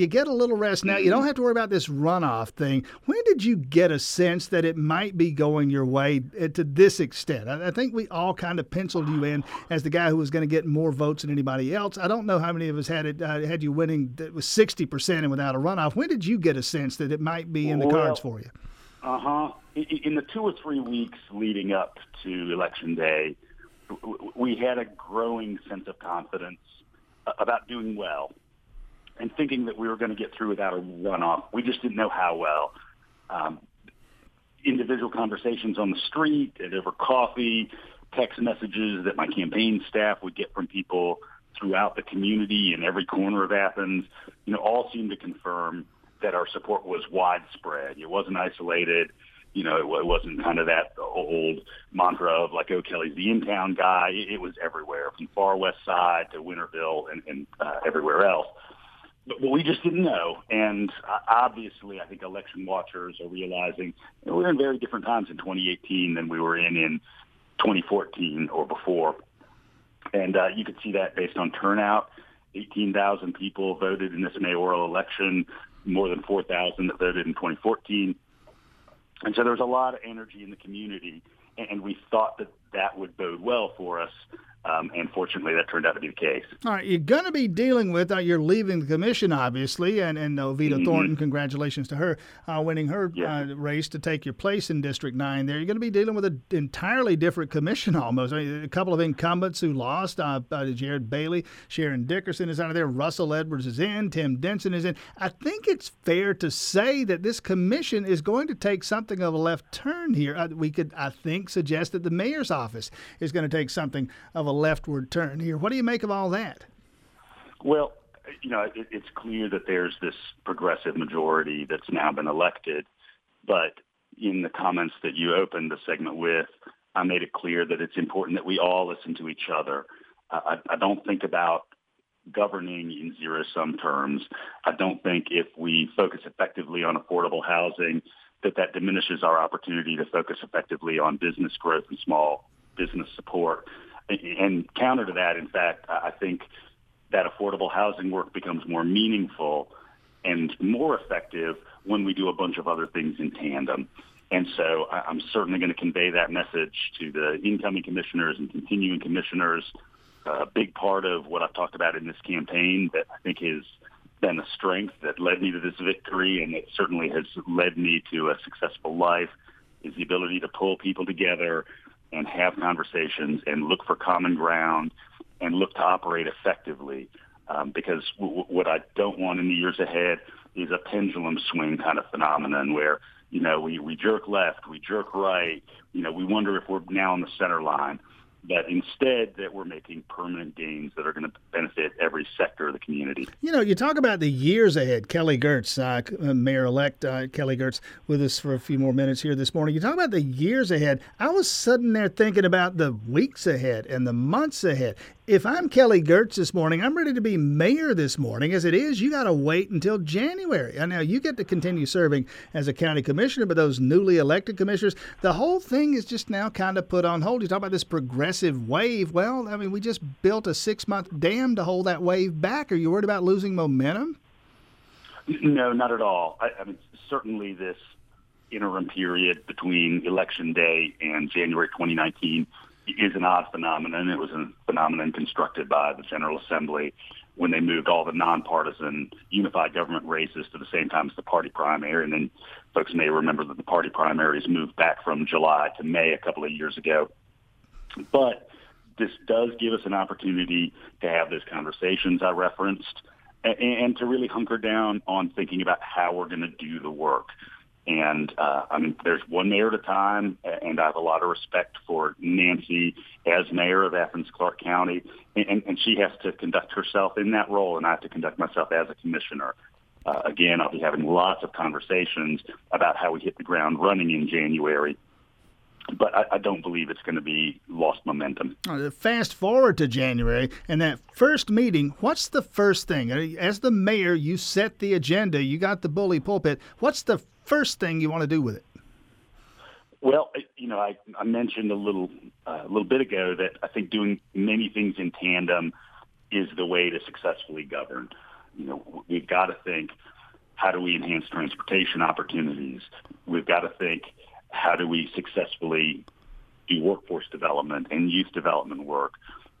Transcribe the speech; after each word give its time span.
You 0.00 0.06
get 0.06 0.28
a 0.28 0.32
little 0.32 0.56
rest 0.56 0.84
now. 0.84 0.96
You 0.96 1.10
don't 1.10 1.26
have 1.26 1.34
to 1.34 1.42
worry 1.42 1.50
about 1.50 1.70
this 1.70 1.88
runoff 1.88 2.50
thing. 2.50 2.86
When 3.06 3.18
did 3.24 3.42
you 3.42 3.56
get 3.56 3.90
a 3.90 3.98
sense 3.98 4.46
that 4.46 4.64
it 4.64 4.76
might 4.76 5.18
be 5.18 5.32
going 5.32 5.70
your 5.70 5.84
way 5.84 6.22
uh, 6.40 6.46
to 6.46 6.62
this 6.62 7.00
extent? 7.00 7.48
I, 7.48 7.72
think 7.72 7.92
we 7.92 8.06
all 8.06 8.32
kind 8.32 8.60
of 8.60 8.70
penciled 8.70 9.08
you 9.08 9.24
in 9.24 9.42
as 9.70 9.82
the 9.82 9.90
guy 9.90 10.08
who 10.08 10.16
was 10.16 10.30
going 10.30 10.44
to 10.44 10.46
get 10.46 10.66
more 10.66 10.92
votes 10.92 11.22
than 11.22 11.32
anybody 11.32 11.74
else. 11.74 11.98
I 11.98 12.06
don't 12.06 12.26
know 12.26 12.38
how 12.38 12.52
many 12.52 12.68
of 12.68 12.78
us 12.78 12.86
had 12.86 13.06
it 13.06 13.20
uh, 13.20 13.40
had 13.40 13.60
you 13.60 13.72
winning 13.72 14.12
that 14.18 14.32
was 14.32 14.46
sixty 14.46 14.86
percent 14.86 15.24
and 15.24 15.32
without 15.32 15.56
a 15.56 15.58
runoff. 15.58 15.96
When 15.96 16.08
did 16.08 16.24
you 16.24 16.38
get 16.38 16.56
a 16.56 16.62
sense 16.62 16.94
that 16.98 17.10
it 17.10 17.20
might 17.20 17.52
be 17.52 17.68
in 17.68 17.80
the 17.80 17.88
well, 17.88 17.96
cards 17.96 18.20
for 18.20 18.38
you? 18.38 18.50
Uh 19.02 19.18
huh. 19.18 19.52
In 19.74 20.14
the 20.14 20.22
two 20.22 20.42
or 20.42 20.54
three 20.62 20.78
weeks 20.78 21.18
leading 21.32 21.72
up 21.72 21.98
to 22.22 22.52
election 22.52 22.94
day, 22.94 23.34
we 24.36 24.54
had 24.54 24.78
a 24.78 24.84
growing 24.84 25.58
sense 25.68 25.88
of 25.88 25.98
confidence 25.98 26.60
about 27.40 27.66
doing 27.66 27.96
well 27.96 28.30
and 29.20 29.34
thinking 29.36 29.66
that 29.66 29.78
we 29.78 29.88
were 29.88 29.96
going 29.96 30.10
to 30.10 30.16
get 30.16 30.34
through 30.34 30.48
without 30.48 30.72
a 30.72 30.76
runoff. 30.76 31.44
We 31.52 31.62
just 31.62 31.82
didn't 31.82 31.96
know 31.96 32.08
how 32.08 32.36
well. 32.36 32.72
Um, 33.30 33.60
individual 34.64 35.10
conversations 35.10 35.78
on 35.78 35.90
the 35.90 35.98
street, 36.08 36.54
and 36.60 36.74
over 36.74 36.92
coffee, 36.92 37.70
text 38.14 38.40
messages 38.40 39.04
that 39.04 39.16
my 39.16 39.26
campaign 39.26 39.84
staff 39.88 40.22
would 40.22 40.34
get 40.34 40.52
from 40.54 40.66
people 40.66 41.18
throughout 41.58 41.96
the 41.96 42.02
community 42.02 42.72
in 42.74 42.84
every 42.84 43.04
corner 43.04 43.44
of 43.44 43.52
Athens, 43.52 44.04
you 44.44 44.52
know, 44.52 44.58
all 44.58 44.90
seemed 44.92 45.10
to 45.10 45.16
confirm 45.16 45.86
that 46.22 46.34
our 46.34 46.46
support 46.48 46.84
was 46.84 47.02
widespread. 47.10 47.98
It 47.98 48.08
wasn't 48.08 48.36
isolated. 48.36 49.10
You 49.54 49.64
know, 49.64 49.98
it, 49.98 50.06
wasn't 50.06 50.42
kind 50.42 50.58
of 50.58 50.66
that 50.66 50.92
old 50.98 51.60
mantra 51.90 52.30
of 52.30 52.52
like, 52.52 52.70
oh, 52.70 52.82
Kelly's 52.82 53.16
the 53.16 53.30
in-town 53.30 53.74
guy. 53.74 54.10
It, 54.12 54.34
it 54.34 54.40
was 54.40 54.54
everywhere, 54.62 55.10
from 55.16 55.28
far 55.34 55.56
west 55.56 55.78
side 55.84 56.26
to 56.32 56.38
Winterville 56.38 57.10
and, 57.10 57.22
and 57.26 57.46
uh, 57.58 57.80
everywhere 57.86 58.26
else 58.26 58.46
but 59.28 59.50
we 59.50 59.62
just 59.62 59.82
didn't 59.82 60.02
know. 60.02 60.38
And 60.50 60.90
uh, 61.06 61.18
obviously, 61.28 62.00
I 62.00 62.06
think 62.06 62.22
election 62.22 62.66
watchers 62.66 63.20
are 63.20 63.28
realizing 63.28 63.94
you 64.24 64.30
know, 64.30 64.36
we're 64.36 64.48
in 64.48 64.58
very 64.58 64.78
different 64.78 65.04
times 65.04 65.28
in 65.30 65.36
2018 65.36 66.14
than 66.14 66.28
we 66.28 66.40
were 66.40 66.56
in 66.56 66.76
in 66.76 67.00
2014 67.58 68.48
or 68.52 68.66
before. 68.66 69.16
And 70.12 70.36
uh, 70.36 70.48
you 70.54 70.64
could 70.64 70.76
see 70.82 70.92
that 70.92 71.14
based 71.16 71.36
on 71.36 71.52
turnout. 71.52 72.10
18,000 72.54 73.34
people 73.34 73.74
voted 73.76 74.14
in 74.14 74.22
this 74.22 74.32
mayoral 74.40 74.84
election, 74.84 75.46
more 75.84 76.08
than 76.08 76.22
4,000 76.22 76.86
that 76.86 76.98
voted 76.98 77.26
in 77.26 77.34
2014. 77.34 78.14
And 79.22 79.34
so 79.34 79.42
there 79.42 79.52
was 79.52 79.60
a 79.60 79.64
lot 79.64 79.94
of 79.94 80.00
energy 80.04 80.42
in 80.42 80.50
the 80.50 80.56
community, 80.56 81.22
and 81.56 81.82
we 81.82 81.98
thought 82.10 82.38
that 82.38 82.48
that 82.72 82.98
would 82.98 83.16
bode 83.16 83.40
well 83.40 83.74
for 83.76 84.00
us 84.00 84.12
um, 84.64 84.90
and 84.94 85.08
fortunately, 85.10 85.54
that 85.54 85.68
turned 85.70 85.86
out 85.86 85.94
to 85.94 86.00
be 86.00 86.08
the 86.08 86.14
case. 86.14 86.44
All 86.66 86.72
right, 86.72 86.84
you're 86.84 86.98
going 86.98 87.24
to 87.24 87.32
be 87.32 87.48
dealing 87.48 87.92
with. 87.92 88.10
Uh, 88.10 88.18
you're 88.18 88.40
leaving 88.40 88.80
the 88.80 88.86
commission, 88.86 89.32
obviously, 89.32 90.00
and 90.00 90.18
and 90.18 90.36
Ovita 90.38 90.74
mm-hmm. 90.74 90.84
Thornton. 90.84 91.16
Congratulations 91.16 91.88
to 91.88 91.96
her 91.96 92.18
uh, 92.46 92.60
winning 92.60 92.88
her 92.88 93.12
yeah. 93.14 93.38
uh, 93.38 93.44
race 93.54 93.88
to 93.90 93.98
take 93.98 94.26
your 94.26 94.34
place 94.34 94.68
in 94.68 94.80
District 94.80 95.16
Nine. 95.16 95.46
There, 95.46 95.56
you're 95.56 95.66
going 95.66 95.76
to 95.76 95.80
be 95.80 95.90
dealing 95.90 96.14
with 96.14 96.24
an 96.24 96.42
entirely 96.50 97.14
different 97.14 97.50
commission, 97.50 97.94
almost. 97.96 98.32
I 98.32 98.38
mean, 98.38 98.64
a 98.64 98.68
couple 98.68 98.92
of 98.92 99.00
incumbents 99.00 99.60
who 99.60 99.72
lost. 99.72 100.18
Uh, 100.18 100.40
uh, 100.50 100.66
Jared 100.66 101.08
Bailey, 101.08 101.44
Sharyn 101.68 102.06
Dickerson 102.06 102.48
is 102.48 102.58
out 102.58 102.68
of 102.68 102.74
there. 102.74 102.86
Russell 102.86 103.32
Edwards 103.32 103.66
is 103.66 103.78
in. 103.78 104.10
Tim 104.10 104.36
Denson 104.36 104.74
is 104.74 104.84
in. 104.84 104.96
I 105.16 105.28
think 105.28 105.68
it's 105.68 105.92
fair 106.02 106.34
to 106.34 106.50
say 106.50 107.04
that 107.04 107.22
this 107.22 107.38
commission 107.38 108.04
is 108.04 108.20
going 108.22 108.48
to 108.48 108.54
take 108.54 108.82
something 108.82 109.22
of 109.22 109.34
a 109.34 109.38
left 109.38 109.70
turn 109.70 110.14
here. 110.14 110.36
Uh, 110.36 110.48
we 110.48 110.70
could, 110.70 110.92
I 110.96 111.10
think, 111.10 111.48
suggest 111.48 111.92
that 111.92 112.02
the 112.02 112.10
mayor's 112.10 112.50
office 112.50 112.90
is 113.20 113.30
going 113.30 113.48
to 113.48 113.56
take 113.56 113.70
something 113.70 114.10
of 114.34 114.47
a 114.48 114.52
leftward 114.52 115.10
turn 115.10 115.40
here. 115.40 115.56
What 115.56 115.70
do 115.70 115.76
you 115.76 115.84
make 115.84 116.02
of 116.02 116.10
all 116.10 116.30
that? 116.30 116.64
Well, 117.64 117.92
you 118.42 118.50
know, 118.50 118.62
it, 118.62 118.86
it's 118.90 119.06
clear 119.14 119.48
that 119.50 119.66
there's 119.66 119.96
this 120.00 120.14
progressive 120.44 120.96
majority 120.96 121.66
that's 121.68 121.88
now 121.90 122.12
been 122.12 122.28
elected, 122.28 122.86
but 123.46 123.74
in 124.16 124.42
the 124.42 124.48
comments 124.48 124.94
that 125.02 125.14
you 125.14 125.34
opened 125.34 125.70
the 125.70 125.78
segment 125.86 126.16
with, 126.16 126.46
I 126.94 127.04
made 127.04 127.22
it 127.22 127.32
clear 127.32 127.64
that 127.66 127.80
it's 127.80 127.96
important 127.96 128.38
that 128.38 128.44
we 128.46 128.58
all 128.58 128.88
listen 128.88 129.14
to 129.16 129.28
each 129.28 129.48
other. 129.52 129.86
I, 130.30 130.56
I 130.68 130.76
don't 130.76 131.04
think 131.06 131.22
about 131.24 131.62
governing 132.30 132.90
in 132.90 133.16
zero-sum 133.18 133.78
terms. 133.78 134.22
I 134.64 134.72
don't 134.72 135.02
think 135.02 135.28
if 135.30 135.46
we 135.56 135.88
focus 135.96 136.20
effectively 136.24 136.84
on 136.84 136.96
affordable 136.96 137.44
housing, 137.46 138.02
that 138.42 138.56
that 138.56 138.72
diminishes 138.72 139.22
our 139.22 139.38
opportunity 139.38 139.96
to 139.96 140.04
focus 140.04 140.38
effectively 140.42 140.98
on 140.98 141.16
business 141.16 141.56
growth 141.58 141.84
and 141.88 141.98
small 142.04 142.48
business 142.76 143.08
support. 143.16 143.66
And 144.08 144.72
counter 144.74 145.04
to 145.06 145.12
that, 145.12 145.36
in 145.36 145.48
fact, 145.48 145.84
I 145.88 146.10
think 146.10 146.42
that 147.12 147.26
affordable 147.26 147.70
housing 147.70 148.10
work 148.10 148.32
becomes 148.32 148.66
more 148.66 148.84
meaningful 148.84 149.68
and 150.24 150.52
more 150.60 150.98
effective 150.98 151.56
when 151.84 152.04
we 152.04 152.14
do 152.14 152.28
a 152.28 152.32
bunch 152.32 152.58
of 152.58 152.68
other 152.68 152.86
things 152.86 153.16
in 153.18 153.30
tandem. 153.30 153.88
And 154.30 154.46
so 154.56 154.86
I'm 154.90 155.20
certainly 155.32 155.58
going 155.58 155.72
to 155.72 155.78
convey 155.78 156.10
that 156.10 156.30
message 156.30 156.74
to 157.00 157.10
the 157.10 157.40
incoming 157.42 157.82
commissioners 157.82 158.36
and 158.38 158.50
continuing 158.50 159.00
commissioners. 159.00 159.64
A 160.26 160.44
big 160.46 160.74
part 160.74 161.06
of 161.06 161.26
what 161.26 161.42
I've 161.42 161.54
talked 161.54 161.74
about 161.74 161.96
in 161.96 162.06
this 162.06 162.20
campaign 162.26 162.90
that 162.92 163.06
I 163.10 163.18
think 163.22 163.38
has 163.40 163.62
been 164.20 164.38
a 164.38 164.44
strength 164.54 164.94
that 165.02 165.18
led 165.18 165.40
me 165.40 165.50
to 165.52 165.60
this 165.60 165.74
victory 165.80 166.42
and 166.42 166.54
it 166.54 166.68
certainly 166.76 167.08
has 167.08 167.24
led 167.46 167.78
me 167.78 168.02
to 168.12 168.28
a 168.30 168.36
successful 168.44 168.96
life 168.96 169.30
is 169.82 169.94
the 169.94 170.02
ability 170.02 170.40
to 170.40 170.48
pull 170.48 170.76
people 170.76 171.06
together 171.06 171.64
and 172.12 172.26
have 172.26 172.54
conversations 172.56 173.42
and 173.46 173.64
look 173.64 173.84
for 173.86 173.96
common 173.96 174.34
ground 174.34 174.92
and 175.40 175.54
look 175.54 175.74
to 175.74 175.82
operate 175.82 176.26
effectively. 176.26 177.08
Um, 177.48 177.70
because 177.74 178.02
w- 178.18 178.44
what 178.48 178.66
I 178.66 178.78
don't 178.94 179.18
want 179.18 179.40
in 179.40 179.48
the 179.48 179.54
years 179.54 179.78
ahead 179.78 180.18
is 180.54 180.70
a 180.70 180.78
pendulum 180.78 181.38
swing 181.50 181.78
kind 181.78 181.98
of 181.98 182.04
phenomenon 182.10 182.74
where, 182.74 183.00
you 183.30 183.40
know, 183.40 183.60
we, 183.60 183.78
we 183.78 183.96
jerk 183.96 184.28
left, 184.28 184.68
we 184.68 184.78
jerk 184.78 185.14
right, 185.14 185.62
you 185.92 186.02
know, 186.02 186.12
we 186.12 186.24
wonder 186.24 186.56
if 186.56 186.68
we're 186.68 186.82
now 186.90 187.14
on 187.14 187.20
the 187.20 187.28
center 187.38 187.62
line 187.62 188.00
but 188.44 188.68
instead 188.68 189.34
that 189.36 189.52
we're 189.52 189.64
making 189.64 190.02
permanent 190.08 190.54
gains 190.54 190.92
that 190.96 191.06
are 191.06 191.12
going 191.12 191.24
to 191.24 191.32
benefit 191.52 191.92
every 192.00 192.26
sector 192.36 192.68
of 192.68 192.72
the 192.72 192.78
community. 192.78 193.26
You 193.40 193.52
know, 193.52 193.60
you 193.60 193.74
talk 193.74 193.98
about 193.98 194.20
the 194.20 194.30
years 194.30 194.76
ahead. 194.76 195.08
Kelly 195.08 195.38
Girtz, 195.38 195.78
uh, 195.78 196.34
Mayor-elect 196.34 197.04
uh, 197.04 197.26
Kelly 197.28 197.56
Girtz, 197.56 197.80
with 198.06 198.22
us 198.22 198.38
for 198.38 198.54
a 198.54 198.60
few 198.60 198.78
more 198.78 198.92
minutes 198.92 199.22
here 199.22 199.34
this 199.34 199.54
morning. 199.54 199.74
You 199.74 199.80
talk 199.80 199.94
about 199.94 200.10
the 200.10 200.22
years 200.22 200.70
ahead. 200.70 201.00
I 201.18 201.28
was 201.28 201.50
sitting 201.50 201.92
there 201.92 202.08
thinking 202.08 202.44
about 202.44 202.76
the 202.76 202.92
weeks 202.92 203.46
ahead 203.46 203.86
and 203.86 204.06
the 204.06 204.12
months 204.12 204.64
ahead 204.64 204.96
if 205.28 205.44
I'm 205.44 205.68
Kelly 205.68 206.02
Girtz 206.02 206.36
this 206.36 206.54
morning, 206.54 206.82
I'm 206.82 206.96
ready 206.96 207.12
to 207.12 207.20
be 207.20 207.36
mayor 207.36 207.92
this 207.92 208.16
morning. 208.16 208.54
As 208.54 208.64
it 208.64 208.72
is, 208.72 208.98
you 208.98 209.10
got 209.10 209.24
to 209.24 209.32
wait 209.32 209.68
until 209.68 209.98
January. 209.98 210.74
Now 210.86 211.00
you 211.00 211.20
get 211.20 211.36
to 211.36 211.44
continue 211.44 211.84
serving 211.84 212.26
as 212.54 212.66
a 212.66 212.72
county 212.72 213.02
commissioner, 213.02 213.44
but 213.44 213.58
those 213.58 213.78
newly 213.78 214.16
elected 214.16 214.56
commissioners, 214.56 214.96
the 215.20 215.34
whole 215.34 215.60
thing 215.60 215.92
is 215.92 216.06
just 216.06 216.30
now 216.30 216.48
kind 216.48 216.78
of 216.78 216.88
put 216.88 217.04
on 217.04 217.20
hold. 217.20 217.42
You 217.42 217.48
talk 217.48 217.58
about 217.58 217.72
this 217.72 217.84
progressive 217.84 218.70
wave. 218.70 219.12
Well, 219.12 219.48
I 219.48 219.58
mean, 219.58 219.70
we 219.70 219.80
just 219.80 220.00
built 220.22 220.46
a 220.46 220.54
six 220.54 220.88
month 220.88 221.08
dam 221.20 221.56
to 221.56 221.64
hold 221.64 221.84
that 221.86 222.00
wave 222.00 222.40
back. 222.40 222.72
Are 222.72 222.76
you 222.76 222.90
worried 222.90 223.04
about 223.04 223.22
losing 223.22 223.54
momentum? 223.54 224.18
No, 225.28 225.74
not 225.74 225.92
at 225.92 226.00
all. 226.00 226.38
I, 226.40 226.52
I 226.58 226.64
mean, 226.64 226.78
certainly 227.10 227.52
this 227.52 227.76
interim 228.50 228.86
period 228.86 229.46
between 229.46 230.06
election 230.06 230.54
day 230.54 230.94
and 231.02 231.30
January 231.30 231.68
2019 231.68 232.46
is 232.98 233.14
an 233.14 233.24
odd 233.24 233.46
phenomenon. 233.50 234.08
It 234.08 234.18
was 234.18 234.30
a 234.30 234.48
phenomenon 234.66 235.12
constructed 235.12 235.68
by 235.68 235.92
the 235.92 236.02
General 236.02 236.38
Assembly 236.38 236.94
when 237.36 237.50
they 237.52 237.60
moved 237.60 237.88
all 237.88 238.04
the 238.04 238.12
nonpartisan 238.12 239.10
unified 239.30 239.72
government 239.72 240.04
races 240.06 240.46
to 240.52 240.58
the 240.58 240.66
same 240.72 240.88
time 240.88 241.08
as 241.08 241.16
the 241.16 241.22
party 241.22 241.48
primary. 241.48 242.04
And 242.04 242.12
then 242.12 242.30
folks 242.74 242.92
may 242.94 243.08
remember 243.08 243.44
that 243.44 243.56
the 243.56 243.62
party 243.62 243.90
primaries 243.90 244.48
moved 244.48 244.74
back 244.76 245.04
from 245.04 245.24
July 245.26 245.68
to 245.76 245.84
May 245.84 246.12
a 246.12 246.18
couple 246.18 246.44
of 246.44 246.50
years 246.50 246.76
ago. 246.76 247.10
But 248.12 248.48
this 248.98 249.10
does 249.26 249.50
give 249.60 249.72
us 249.72 249.82
an 249.84 249.94
opportunity 249.94 250.72
to 251.00 251.08
have 251.08 251.30
those 251.30 251.42
conversations 251.50 252.22
I 252.22 252.30
referenced 252.30 253.02
and, 253.44 253.96
to 253.98 254.06
really 254.06 254.26
hunker 254.26 254.58
down 254.58 255.00
on 255.06 255.30
thinking 255.30 255.62
about 255.62 255.78
how 255.80 256.12
we're 256.12 256.28
going 256.28 256.40
to 256.40 256.48
do 256.48 256.80
the 256.80 256.90
work. 256.90 257.28
And 257.88 258.30
uh, 258.36 258.66
I 258.70 258.78
mean, 258.78 258.94
there's 259.02 259.22
one 259.28 259.48
mayor 259.48 259.68
at 259.68 259.74
a 259.74 259.78
time, 259.78 260.36
and 260.44 260.78
I 260.78 260.84
have 260.84 260.96
a 260.96 261.00
lot 261.00 261.22
of 261.22 261.30
respect 261.30 261.78
for 261.86 262.14
Nancy 262.20 262.94
as 263.26 263.50
mayor 263.50 263.82
of 263.82 263.94
Athens 263.94 264.26
Clarke 264.30 264.60
County, 264.60 265.02
and, 265.34 265.62
and 265.66 265.78
she 265.80 265.96
has 265.96 266.12
to 266.22 266.32
conduct 266.32 266.72
herself 266.72 267.16
in 267.16 267.30
that 267.30 267.48
role, 267.48 267.78
and 267.78 267.86
I 267.86 267.90
have 267.90 268.02
to 268.02 268.10
conduct 268.10 268.38
myself 268.38 268.72
as 268.72 268.90
a 268.90 268.94
commissioner. 268.96 269.54
Uh, 270.04 270.20
again, 270.26 270.60
I'll 270.60 270.70
be 270.70 270.80
having 270.80 271.06
lots 271.06 271.42
of 271.42 271.54
conversations 271.54 272.42
about 272.72 272.98
how 272.98 273.12
we 273.12 273.20
hit 273.20 273.38
the 273.38 273.42
ground 273.42 273.80
running 273.80 274.10
in 274.10 274.28
January 274.28 274.98
but 275.96 276.14
I, 276.14 276.24
I, 276.32 276.38
don't 276.38 276.60
believe 276.60 276.90
it's 276.90 277.00
going 277.00 277.14
to 277.14 277.22
be 277.22 277.60
lost 277.68 278.00
momentum. 278.04 278.56
Fast 278.92 279.34
forward 279.34 279.78
to 279.78 279.88
January 279.88 280.50
and 280.68 280.82
that 280.82 281.00
first 281.14 281.48
meeting. 281.48 281.94
What's 282.00 282.28
the 282.28 282.42
first 282.42 282.86
thing? 282.86 283.10
As 283.10 283.60
the 283.60 283.70
mayor, 283.70 284.12
you 284.12 284.36
set 284.36 284.80
the 284.80 284.92
agenda. 284.94 285.42
You 285.42 285.58
got 285.58 285.82
the 285.82 285.88
bully 285.88 286.20
pulpit. 286.20 286.60
What's 286.78 287.02
the 287.02 287.20
first 287.48 287.80
thing 287.80 288.00
you 288.00 288.10
want 288.10 288.20
to 288.20 288.26
do 288.26 288.42
with 288.42 288.56
it? 288.56 288.64
Well, 290.00 290.30
you 290.56 290.68
know, 290.68 290.78
I, 290.78 290.96
I 291.18 291.24
mentioned 291.24 291.72
a 291.72 291.74
little 291.74 292.08
uh, 292.46 292.62
a 292.62 292.68
little 292.68 292.84
bit 292.84 293.00
ago 293.00 293.34
that 293.34 293.52
I 293.62 293.68
think 293.68 293.90
doing 293.90 294.20
many 294.32 294.68
things 294.68 294.94
in 294.98 295.10
tandem 295.10 295.72
is 296.30 296.48
the 296.56 296.66
way 296.66 296.90
to 296.90 297.00
successfully 297.04 297.64
govern. 297.64 298.10
You 298.56 298.66
know, 298.66 299.04
we've 299.08 299.26
got 299.26 299.46
to 299.46 299.56
think 299.64 299.90
how 300.54 300.70
do 300.70 300.80
we 300.80 300.94
enhance 300.94 301.28
transportation 301.28 302.02
opportunities? 302.02 302.82
We've 303.26 303.46
got 303.46 303.60
to 303.60 303.70
think 303.70 304.02
how 304.50 304.76
do 304.76 304.86
we 304.86 305.10
successfully 305.14 306.04
do 306.68 306.82
workforce 306.82 307.26
development 307.30 307.88
and 307.90 308.10
youth 308.10 308.30
development 308.32 308.84
work? 308.84 309.14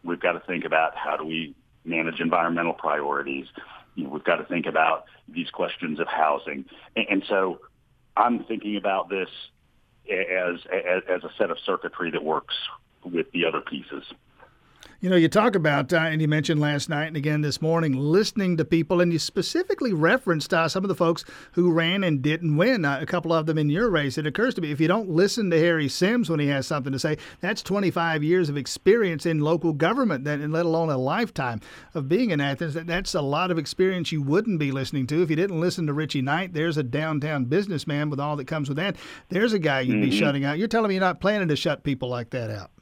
We've 0.04 0.20
got 0.20 0.32
to 0.32 0.40
think 0.40 0.64
about 0.64 0.96
how 0.96 1.16
do 1.16 1.24
we 1.24 1.54
manage 1.84 2.20
environmental 2.20 2.74
priorities? 2.74 3.46
You 3.94 4.04
know, 4.04 4.10
we've 4.10 4.24
got 4.24 4.36
to 4.36 4.44
think 4.44 4.66
about 4.66 5.06
these 5.28 5.50
questions 5.50 5.98
of 6.00 6.06
housing. 6.06 6.64
And, 6.96 7.06
and 7.10 7.24
so 7.28 7.60
I'm 8.18 8.44
thinking 8.44 8.76
about 8.76 9.08
this 9.08 9.28
as, 10.10 10.60
as, 10.72 11.02
as 11.08 11.24
a 11.24 11.30
set 11.38 11.50
of 11.50 11.58
circuitry 11.64 12.10
that 12.10 12.24
works 12.24 12.54
with 13.04 13.30
the 13.32 13.44
other 13.44 13.60
pieces. 13.60 14.02
You 15.00 15.08
know, 15.08 15.14
you 15.14 15.28
talk 15.28 15.54
about, 15.54 15.92
uh, 15.92 15.98
and 15.98 16.20
you 16.20 16.26
mentioned 16.26 16.60
last 16.60 16.88
night 16.88 17.06
and 17.06 17.16
again 17.16 17.40
this 17.40 17.62
morning, 17.62 17.92
listening 17.92 18.56
to 18.56 18.64
people, 18.64 19.00
and 19.00 19.12
you 19.12 19.20
specifically 19.20 19.92
referenced 19.92 20.52
uh, 20.52 20.68
some 20.68 20.82
of 20.82 20.88
the 20.88 20.94
folks 20.96 21.24
who 21.52 21.70
ran 21.70 22.02
and 22.02 22.20
didn't 22.20 22.56
win, 22.56 22.84
uh, 22.84 22.98
a 23.00 23.06
couple 23.06 23.32
of 23.32 23.46
them 23.46 23.58
in 23.58 23.70
your 23.70 23.88
race. 23.90 24.18
It 24.18 24.26
occurs 24.26 24.54
to 24.54 24.60
me 24.60 24.72
if 24.72 24.80
you 24.80 24.88
don't 24.88 25.08
listen 25.08 25.50
to 25.50 25.60
Harry 25.60 25.88
Sims 25.88 26.28
when 26.28 26.40
he 26.40 26.48
has 26.48 26.66
something 26.66 26.92
to 26.92 26.98
say, 26.98 27.16
that's 27.38 27.62
25 27.62 28.24
years 28.24 28.48
of 28.48 28.56
experience 28.56 29.24
in 29.24 29.38
local 29.38 29.72
government, 29.72 30.24
that, 30.24 30.40
and 30.40 30.52
let 30.52 30.66
alone 30.66 30.90
a 30.90 30.98
lifetime 30.98 31.60
of 31.94 32.08
being 32.08 32.30
in 32.30 32.40
Athens. 32.40 32.74
That, 32.74 32.88
that's 32.88 33.14
a 33.14 33.22
lot 33.22 33.52
of 33.52 33.58
experience 33.58 34.10
you 34.10 34.20
wouldn't 34.20 34.58
be 34.58 34.72
listening 34.72 35.06
to. 35.06 35.22
If 35.22 35.30
you 35.30 35.36
didn't 35.36 35.60
listen 35.60 35.86
to 35.86 35.92
Richie 35.92 36.22
Knight, 36.22 36.54
there's 36.54 36.76
a 36.76 36.82
downtown 36.82 37.44
businessman 37.44 38.10
with 38.10 38.18
all 38.18 38.34
that 38.34 38.48
comes 38.48 38.68
with 38.68 38.78
that. 38.78 38.96
There's 39.28 39.52
a 39.52 39.60
guy 39.60 39.82
you'd 39.82 39.98
mm-hmm. 39.98 40.10
be 40.10 40.18
shutting 40.18 40.44
out. 40.44 40.58
You're 40.58 40.66
telling 40.66 40.88
me 40.88 40.96
you're 40.96 41.00
not 41.02 41.20
planning 41.20 41.46
to 41.46 41.56
shut 41.56 41.84
people 41.84 42.08
like 42.08 42.30
that 42.30 42.50
out. 42.50 42.72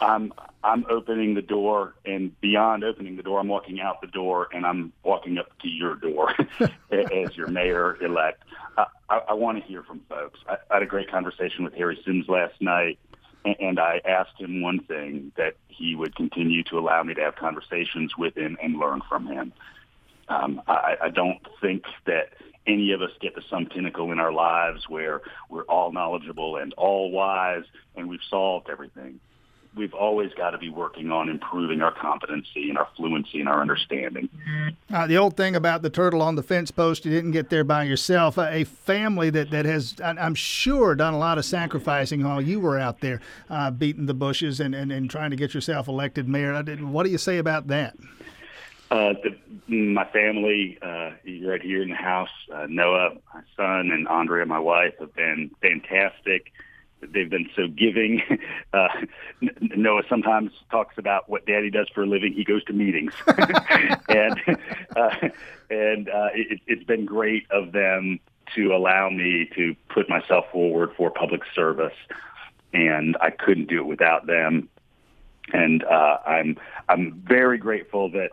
I'm 0.00 0.32
I'm 0.62 0.84
opening 0.90 1.34
the 1.34 1.42
door, 1.42 1.94
and 2.04 2.38
beyond 2.40 2.82
opening 2.82 3.16
the 3.16 3.22
door, 3.22 3.38
I'm 3.38 3.48
walking 3.48 3.80
out 3.80 4.00
the 4.00 4.08
door, 4.08 4.48
and 4.52 4.66
I'm 4.66 4.92
walking 5.04 5.38
up 5.38 5.56
to 5.60 5.68
your 5.68 5.94
door 5.94 6.34
as 6.90 7.36
your 7.36 7.46
mayor 7.46 7.96
elect. 8.02 8.42
I, 8.76 8.86
I, 9.08 9.18
I 9.28 9.32
want 9.34 9.58
to 9.58 9.64
hear 9.64 9.82
from 9.82 10.00
folks. 10.08 10.40
I, 10.48 10.56
I 10.70 10.74
had 10.74 10.82
a 10.82 10.86
great 10.86 11.10
conversation 11.10 11.64
with 11.64 11.74
Harry 11.74 12.00
Sims 12.04 12.28
last 12.28 12.60
night, 12.60 12.98
and, 13.44 13.56
and 13.60 13.80
I 13.80 14.00
asked 14.04 14.38
him 14.38 14.60
one 14.60 14.80
thing 14.80 15.32
that 15.36 15.56
he 15.68 15.94
would 15.94 16.14
continue 16.16 16.64
to 16.64 16.78
allow 16.78 17.02
me 17.04 17.14
to 17.14 17.20
have 17.20 17.36
conversations 17.36 18.16
with 18.18 18.36
him 18.36 18.58
and 18.62 18.78
learn 18.78 19.00
from 19.08 19.26
him. 19.26 19.52
Um, 20.28 20.60
I, 20.66 20.96
I 21.04 21.08
don't 21.08 21.40
think 21.60 21.84
that 22.04 22.34
any 22.66 22.92
of 22.92 23.00
us 23.00 23.10
get 23.20 23.34
to 23.36 23.42
some 23.48 23.66
pinnacle 23.66 24.12
in 24.12 24.18
our 24.18 24.32
lives 24.32 24.88
where 24.88 25.22
we're 25.48 25.62
all 25.62 25.90
knowledgeable 25.90 26.56
and 26.56 26.74
all 26.74 27.10
wise 27.10 27.64
and 27.96 28.08
we've 28.08 28.20
solved 28.28 28.68
everything 28.68 29.20
we've 29.78 29.94
always 29.94 30.32
got 30.34 30.50
to 30.50 30.58
be 30.58 30.68
working 30.68 31.10
on 31.10 31.28
improving 31.28 31.80
our 31.80 31.92
competency 31.92 32.68
and 32.68 32.76
our 32.76 32.88
fluency 32.96 33.40
and 33.40 33.48
our 33.48 33.60
understanding. 33.60 34.28
Uh, 34.92 35.06
the 35.06 35.16
old 35.16 35.36
thing 35.36 35.54
about 35.54 35.82
the 35.82 35.88
turtle 35.88 36.20
on 36.20 36.34
the 36.34 36.42
fence 36.42 36.70
post, 36.70 37.04
you 37.04 37.10
didn't 37.10 37.30
get 37.30 37.48
there 37.48 37.64
by 37.64 37.84
yourself. 37.84 38.36
Uh, 38.36 38.48
a 38.50 38.64
family 38.64 39.30
that, 39.30 39.50
that 39.50 39.64
has, 39.64 39.94
I'm 40.02 40.34
sure, 40.34 40.94
done 40.94 41.14
a 41.14 41.18
lot 41.18 41.38
of 41.38 41.44
sacrificing 41.44 42.24
while 42.24 42.42
you 42.42 42.60
were 42.60 42.78
out 42.78 43.00
there 43.00 43.20
uh, 43.48 43.70
beating 43.70 44.06
the 44.06 44.14
bushes 44.14 44.60
and, 44.60 44.74
and, 44.74 44.90
and 44.90 45.08
trying 45.08 45.30
to 45.30 45.36
get 45.36 45.54
yourself 45.54 45.88
elected 45.88 46.28
mayor. 46.28 46.60
What 46.80 47.04
do 47.04 47.10
you 47.10 47.18
say 47.18 47.38
about 47.38 47.68
that? 47.68 47.96
Uh, 48.90 49.12
the, 49.22 49.36
my 49.72 50.04
family, 50.06 50.78
uh, 50.82 51.10
right 51.46 51.62
here 51.62 51.82
in 51.82 51.90
the 51.90 51.94
house, 51.94 52.30
uh, 52.52 52.66
Noah, 52.68 53.10
my 53.34 53.42
son, 53.56 53.90
and 53.92 54.08
Andrea, 54.08 54.46
my 54.46 54.58
wife, 54.58 54.94
have 54.98 55.14
been 55.14 55.50
fantastic. 55.60 56.52
They've 57.00 57.30
been 57.30 57.48
so 57.54 57.68
giving. 57.68 58.22
Uh, 58.70 58.88
Noah 59.60 60.02
sometimes 60.10 60.52
talks 60.70 60.98
about 60.98 61.30
what 61.30 61.46
Daddy 61.46 61.70
does 61.70 61.88
for 61.94 62.02
a 62.02 62.06
living. 62.06 62.34
He 62.34 62.44
goes 62.44 62.62
to 62.64 62.74
meetings, 62.74 63.14
and 64.08 64.58
uh, 64.94 65.28
and 65.70 66.08
uh, 66.10 66.28
it, 66.34 66.60
it's 66.66 66.84
been 66.84 67.06
great 67.06 67.50
of 67.50 67.72
them 67.72 68.20
to 68.54 68.74
allow 68.74 69.08
me 69.08 69.48
to 69.56 69.74
put 69.88 70.06
myself 70.10 70.44
forward 70.52 70.90
for 70.98 71.10
public 71.10 71.42
service, 71.54 71.94
and 72.74 73.16
I 73.22 73.30
couldn't 73.30 73.68
do 73.68 73.78
it 73.78 73.86
without 73.86 74.26
them. 74.26 74.68
And 75.54 75.82
uh, 75.82 76.18
I'm 76.26 76.58
I'm 76.90 77.22
very 77.26 77.56
grateful 77.56 78.10
that 78.10 78.32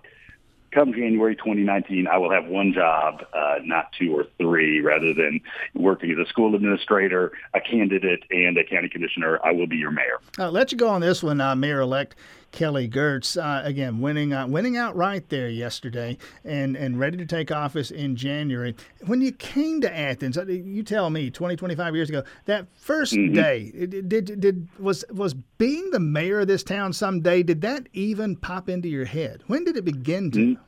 come 0.75 0.93
January 0.93 1.35
2019, 1.35 2.05
I 2.07 2.17
will 2.17 2.31
have 2.31 2.45
one 2.45 2.73
job, 2.73 3.25
uh, 3.33 3.55
not 3.63 3.91
two 3.97 4.13
or 4.13 4.25
three, 4.37 4.81
rather 4.81 5.13
than 5.13 5.39
working 5.73 6.11
as 6.11 6.17
a 6.17 6.29
school 6.29 6.53
administrator, 6.53 7.31
a 7.53 7.61
candidate, 7.61 8.23
and 8.29 8.57
a 8.57 8.63
county 8.63 8.89
commissioner. 8.89 9.39
I 9.43 9.53
will 9.53 9.67
be 9.67 9.77
your 9.77 9.91
mayor. 9.91 10.19
Uh, 10.37 10.51
let 10.51 10.71
you 10.71 10.77
go 10.77 10.89
on 10.89 11.01
this 11.01 11.23
one, 11.23 11.39
uh, 11.39 11.55
Mayor-elect 11.55 12.15
Kelly 12.51 12.87
Girtz. 12.89 13.37
Uh, 13.37 13.65
again, 13.65 13.99
winning 13.99 14.33
uh, 14.33 14.47
winning 14.47 14.77
outright 14.77 15.29
there 15.29 15.49
yesterday, 15.49 16.17
and 16.43 16.75
and 16.75 16.99
ready 16.99 17.17
to 17.17 17.25
take 17.25 17.51
office 17.51 17.91
in 17.91 18.15
January. 18.15 18.75
When 19.05 19.21
you 19.21 19.31
came 19.31 19.81
to 19.81 19.95
Athens, 19.95 20.37
uh, 20.37 20.45
you 20.45 20.81
tell 20.81 21.09
me, 21.09 21.29
20, 21.29 21.55
25 21.55 21.95
years 21.95 22.09
ago, 22.09 22.23
that 22.45 22.67
1st 22.75 23.13
mm-hmm. 23.13 23.33
day, 23.33 23.71
did, 23.87 24.09
did 24.09 24.39
did 24.39 24.67
was 24.79 25.05
was 25.11 25.33
being 25.57 25.91
the 25.91 25.99
mayor 25.99 26.41
of 26.41 26.47
this 26.47 26.63
town 26.63 26.93
someday? 26.93 27.43
Did 27.43 27.61
that 27.61 27.87
even 27.93 28.35
pop 28.35 28.69
into 28.69 28.87
your 28.87 29.05
head? 29.05 29.43
When 29.47 29.63
did 29.63 29.77
it 29.77 29.85
begin 29.85 30.31
to? 30.31 30.39
Mm-hmm. 30.39 30.61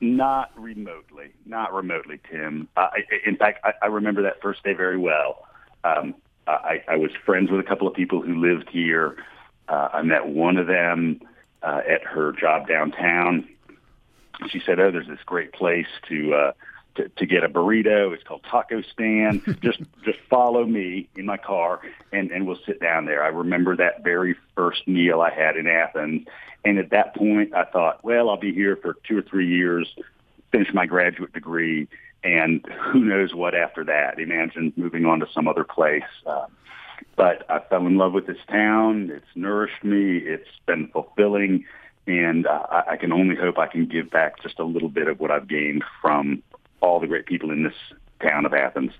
Not 0.00 0.50
remotely, 0.56 1.32
not 1.44 1.74
remotely, 1.74 2.20
Tim. 2.30 2.68
Uh, 2.76 2.88
I, 2.92 3.00
in 3.26 3.36
fact, 3.36 3.60
I, 3.64 3.72
I 3.82 3.86
remember 3.86 4.22
that 4.22 4.40
first 4.40 4.62
day 4.64 4.72
very 4.72 4.96
well. 4.96 5.46
Um, 5.84 6.14
I, 6.46 6.82
I 6.88 6.96
was 6.96 7.10
friends 7.24 7.50
with 7.50 7.60
a 7.60 7.68
couple 7.68 7.86
of 7.86 7.94
people 7.94 8.22
who 8.22 8.34
lived 8.34 8.68
here. 8.70 9.16
Uh, 9.68 9.88
I 9.92 10.02
met 10.02 10.26
one 10.26 10.56
of 10.56 10.66
them 10.66 11.20
uh, 11.62 11.80
at 11.88 12.02
her 12.02 12.32
job 12.32 12.66
downtown. 12.66 13.48
She 14.48 14.60
said, 14.64 14.80
"Oh, 14.80 14.90
there's 14.90 15.06
this 15.06 15.20
great 15.26 15.52
place 15.52 15.86
to 16.08 16.34
uh, 16.34 16.52
to, 16.96 17.08
to 17.08 17.26
get 17.26 17.44
a 17.44 17.48
burrito. 17.48 18.12
It's 18.14 18.24
called 18.24 18.42
Taco 18.50 18.82
Stand. 18.82 19.42
just 19.62 19.80
just 20.04 20.18
follow 20.28 20.64
me 20.64 21.08
in 21.14 21.26
my 21.26 21.36
car, 21.36 21.80
and 22.12 22.30
and 22.30 22.46
we'll 22.46 22.58
sit 22.66 22.80
down 22.80 23.04
there." 23.04 23.22
I 23.22 23.28
remember 23.28 23.76
that 23.76 24.02
very 24.02 24.34
first 24.56 24.88
meal 24.88 25.20
I 25.20 25.30
had 25.30 25.56
in 25.56 25.66
Athens, 25.66 26.26
and 26.64 26.78
at 26.78 26.90
that 26.90 27.14
point, 27.14 27.54
I 27.54 27.64
thought, 27.64 28.04
well, 28.04 28.30
I'll 28.30 28.36
be 28.36 28.52
here 28.52 28.76
for 28.76 28.96
two 29.06 29.18
or 29.18 29.22
three 29.22 29.48
years, 29.48 29.88
finish 30.52 30.72
my 30.74 30.86
graduate 30.86 31.32
degree, 31.32 31.88
and 32.22 32.64
who 32.92 33.00
knows 33.00 33.34
what 33.34 33.54
after 33.54 33.84
that. 33.84 34.18
Imagine 34.18 34.72
moving 34.76 35.06
on 35.06 35.20
to 35.20 35.26
some 35.32 35.48
other 35.48 35.64
place. 35.64 36.02
Uh, 36.26 36.46
but 37.16 37.48
I 37.50 37.60
fell 37.60 37.86
in 37.86 37.96
love 37.96 38.12
with 38.12 38.26
this 38.26 38.38
town. 38.48 39.10
It's 39.12 39.26
nourished 39.34 39.82
me. 39.82 40.18
It's 40.18 40.48
been 40.66 40.88
fulfilling. 40.88 41.64
And 42.06 42.46
uh, 42.46 42.66
I, 42.70 42.92
I 42.92 42.96
can 42.96 43.12
only 43.12 43.36
hope 43.36 43.58
I 43.58 43.66
can 43.66 43.86
give 43.86 44.10
back 44.10 44.42
just 44.42 44.58
a 44.58 44.64
little 44.64 44.88
bit 44.88 45.08
of 45.08 45.20
what 45.20 45.30
I've 45.30 45.48
gained 45.48 45.84
from 46.02 46.42
all 46.80 47.00
the 47.00 47.06
great 47.06 47.26
people 47.26 47.50
in 47.50 47.62
this 47.62 47.74
town 48.20 48.44
of 48.44 48.52
Athens. 48.52 48.92